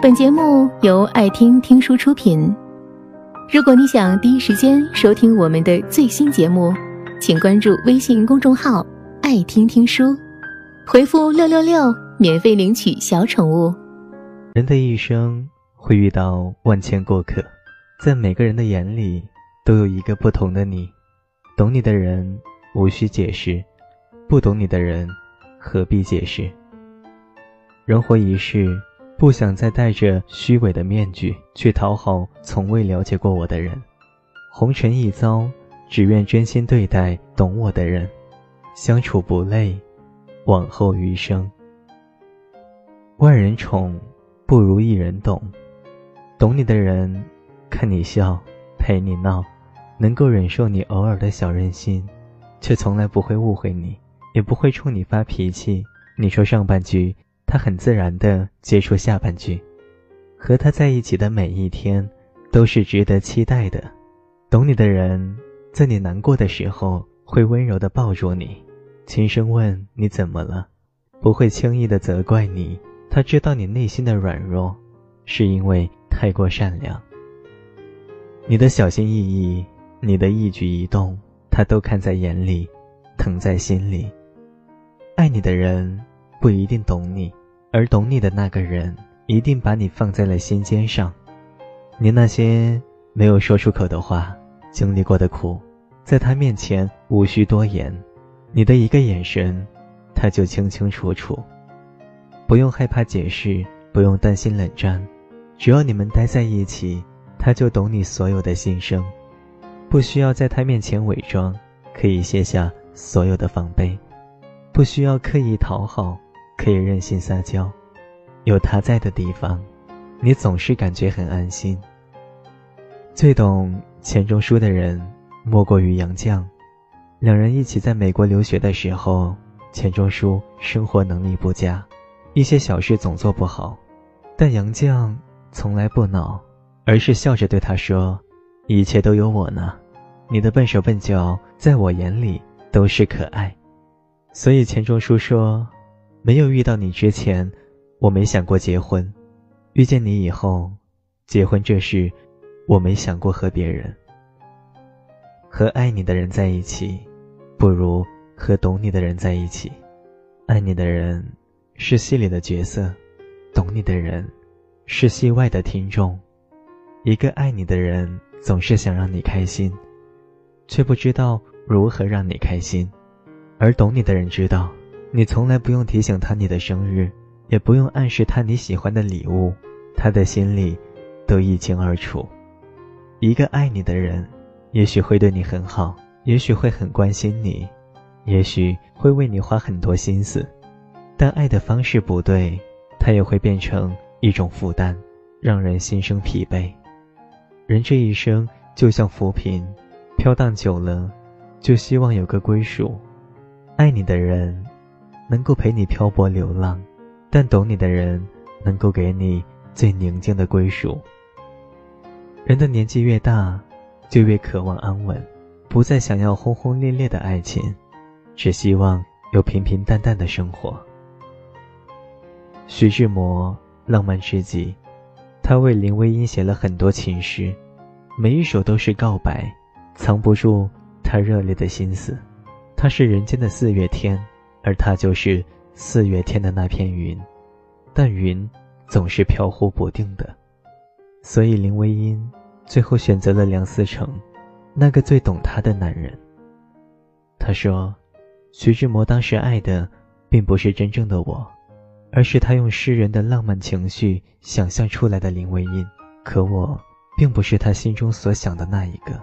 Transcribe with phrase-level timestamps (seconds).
[0.00, 2.54] 本节目由爱听听书出品。
[3.52, 6.72] 如果你想第一时间收听我们的最新节目，
[7.20, 8.86] 请关注微信公众号
[9.22, 10.16] “爱听听书”，
[10.86, 13.74] 回复“六六六”免费领取小宠物。
[14.54, 17.42] 人的一生会遇到万千过客，
[18.00, 19.20] 在每个人的眼里
[19.64, 20.88] 都有一个不同的你。
[21.56, 22.38] 懂你的人
[22.72, 23.60] 无需解释，
[24.28, 25.08] 不懂你的人
[25.58, 26.48] 何必解释？
[27.84, 28.80] 人活一世，
[29.18, 33.76] 不想再戴着虚伪的面具去讨好从未了解过我的人。
[34.52, 35.50] 红尘一遭，
[35.88, 38.08] 只愿真心对待懂我的人，
[38.76, 39.76] 相处不累，
[40.44, 41.50] 往后余生。
[43.16, 43.98] 万人宠，
[44.46, 45.42] 不如一人懂。
[46.38, 47.24] 懂你的人，
[47.68, 48.40] 看你笑，
[48.78, 49.44] 陪你闹，
[49.98, 52.08] 能够忍受你偶尔的小任性，
[52.60, 53.98] 却从来不会误会你，
[54.32, 55.84] 也不会冲你发脾气。
[56.16, 57.16] 你说上半句。
[57.48, 59.58] 他很自然地接出下半句，
[60.36, 62.06] 和他在一起的每一天
[62.52, 63.82] 都是值得期待的。
[64.50, 65.34] 懂你的人，
[65.72, 68.62] 在你难过的时候会温柔地抱住你，
[69.06, 70.68] 轻声问你怎么了，
[71.22, 72.78] 不会轻易地责怪你。
[73.10, 74.76] 他知道你内心的软弱，
[75.24, 77.00] 是因为太过善良。
[78.46, 79.64] 你的小心翼翼，
[80.00, 81.18] 你的一举一动，
[81.50, 82.68] 他都看在眼里，
[83.16, 84.10] 疼在心里。
[85.16, 85.98] 爱你的人
[86.40, 87.32] 不一定懂你。
[87.70, 91.12] 而懂你的那个人，一定把你放在了心尖上。
[91.98, 92.80] 你那些
[93.12, 94.34] 没有说出口的话，
[94.70, 95.60] 经历过的苦，
[96.02, 97.94] 在他面前无需多言。
[98.52, 99.66] 你的一个眼神，
[100.14, 101.38] 他就清清楚楚。
[102.46, 105.06] 不用害怕解释，不用担心冷战，
[105.58, 107.04] 只要你们待在一起，
[107.38, 109.04] 他就懂你所有的心声。
[109.90, 111.54] 不需要在他面前伪装，
[111.92, 113.98] 可以卸下所有的防备，
[114.72, 116.18] 不需要刻意讨好。
[116.58, 117.70] 可以任性撒娇，
[118.42, 119.62] 有他在的地方，
[120.20, 121.78] 你总是感觉很安心。
[123.14, 125.00] 最懂钱钟书的人，
[125.44, 126.44] 莫过于杨绛。
[127.20, 129.34] 两人一起在美国留学的时候，
[129.72, 131.82] 钱钟书生活能力不佳，
[132.34, 133.78] 一些小事总做不好，
[134.36, 135.14] 但杨绛
[135.52, 136.40] 从来不恼，
[136.84, 138.18] 而是笑着对他说
[138.66, 139.74] ：“一切都有我呢，
[140.28, 143.56] 你的笨手笨脚在我眼里都是可爱。”
[144.34, 145.64] 所以钱钟书说。
[146.28, 147.50] 没有遇到你之前，
[148.00, 149.02] 我没想过结婚；
[149.72, 150.70] 遇见你以后，
[151.26, 152.12] 结婚这事，
[152.66, 153.96] 我没想过和别人。
[155.48, 157.00] 和爱你的人在一起，
[157.56, 158.04] 不如
[158.36, 159.72] 和懂你的人在一起。
[160.46, 161.24] 爱你的人
[161.76, 162.94] 是戏里的角色，
[163.54, 164.30] 懂你的人
[164.84, 166.20] 是戏外的听众。
[167.04, 169.72] 一个爱你的人总是想让你开心，
[170.66, 172.86] 却不知道如何让你开心，
[173.56, 174.70] 而懂你的人知道。
[175.10, 177.10] 你从来不用提醒他你的生日，
[177.48, 179.52] 也不用暗示他你喜欢的礼物，
[179.96, 180.76] 他的心里
[181.26, 182.28] 都一清二楚。
[183.20, 184.26] 一个爱你的人，
[184.72, 187.66] 也许会对你很好，也许会很关心你，
[188.26, 190.46] 也许会为你花很多心思，
[191.16, 192.60] 但爱的方式不对，
[193.00, 194.94] 他也会变成一种负担，
[195.40, 196.70] 让人心生疲惫。
[197.66, 199.66] 人这一生就像浮萍，
[200.18, 201.10] 飘荡久了，
[201.60, 202.94] 就希望有个归属。
[203.76, 204.62] 爱你的人。
[205.28, 206.82] 能够陪你漂泊流浪，
[207.30, 208.26] 但懂你的人
[208.64, 209.44] 能够给你
[209.74, 210.98] 最宁静的归属。
[212.44, 213.60] 人的年纪越大，
[214.08, 215.22] 就越渴望安稳，
[215.68, 217.74] 不再想要轰轰烈烈的爱情，
[218.34, 220.74] 只希望有平平淡淡的生活。
[222.66, 224.74] 徐志摩浪漫至极，
[225.42, 227.54] 他为林徽因写了很多情诗，
[228.16, 229.44] 每一首都是告白，
[229.94, 230.68] 藏不住
[231.02, 232.16] 他热烈的心思。
[232.76, 234.18] 他是人间的四月天。
[234.62, 237.18] 而他就是四月天的那片云，
[237.94, 238.48] 但云
[238.88, 240.34] 总是飘忽不定的，
[241.22, 242.20] 所以林徽因
[242.66, 244.08] 最后选择了梁思成，
[244.74, 246.18] 那个最懂她的男人。
[247.38, 247.94] 他说
[248.52, 249.88] ：“徐志摩当时爱的
[250.28, 251.46] 并不是真正的我，
[252.12, 255.86] 而是他用诗人的浪漫情绪想象出来的林徽因。
[256.24, 256.78] 可我
[257.16, 259.18] 并不是他心中所想的那一个。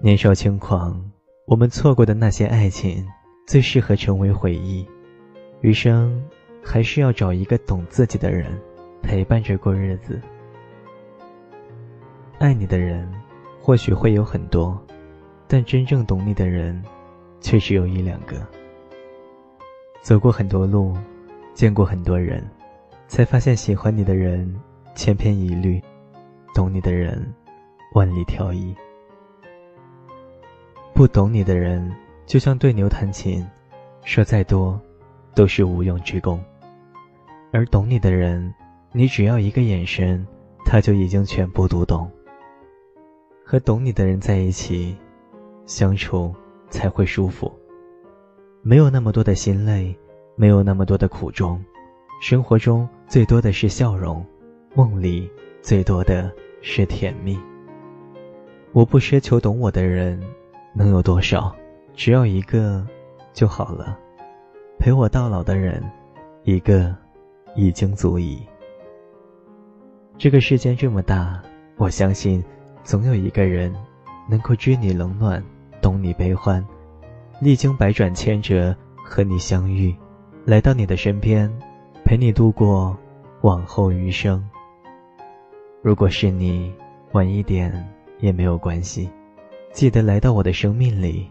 [0.00, 1.10] 年少轻狂，
[1.46, 3.06] 我们错过的那些爱情。”
[3.44, 4.86] 最适合成为回忆，
[5.60, 6.22] 余生
[6.62, 8.50] 还是要找一个懂自己的人
[9.02, 10.20] 陪伴着过日子。
[12.38, 13.12] 爱你的人
[13.60, 14.80] 或许会有很多，
[15.46, 16.82] 但真正懂你的人
[17.40, 18.36] 却只有一两个。
[20.00, 20.96] 走过很多路，
[21.52, 22.42] 见过很多人，
[23.06, 24.52] 才发现喜欢你的人
[24.94, 25.80] 千篇一律，
[26.54, 27.32] 懂你的人
[27.94, 28.74] 万里挑一。
[30.94, 31.92] 不懂你的人。
[32.32, 33.46] 就像对牛弹琴，
[34.04, 34.80] 说再多，
[35.34, 36.42] 都是无用之功。
[37.52, 38.50] 而懂你的人，
[38.90, 40.26] 你只要一个眼神，
[40.64, 42.10] 他就已经全部读懂。
[43.44, 44.96] 和懂你的人在一起，
[45.66, 46.34] 相处
[46.70, 47.52] 才会舒服。
[48.62, 49.94] 没有那么多的心累，
[50.34, 51.62] 没有那么多的苦衷，
[52.22, 54.24] 生活中最多的是笑容，
[54.74, 55.30] 梦里
[55.60, 56.32] 最多的
[56.62, 57.38] 是甜蜜。
[58.72, 60.18] 我不奢求懂我的人
[60.74, 61.54] 能有多少，
[61.94, 62.86] 只要一个
[63.32, 63.98] 就好了。
[64.78, 65.82] 陪我到老的人，
[66.44, 66.94] 一个
[67.54, 68.42] 已经足矣。
[70.18, 71.42] 这个世间这么大，
[71.76, 72.42] 我相信。
[72.84, 73.72] 总有一个人，
[74.28, 75.40] 能够知你冷暖，
[75.80, 76.66] 懂你悲欢，
[77.40, 79.94] 历经百转千折和你相遇，
[80.44, 81.48] 来到你的身边，
[82.04, 82.98] 陪你度过
[83.42, 84.44] 往后余生。
[85.80, 86.74] 如果是你，
[87.12, 87.72] 晚一点
[88.18, 89.08] 也没有关系，
[89.72, 91.30] 记得来到我的生命里，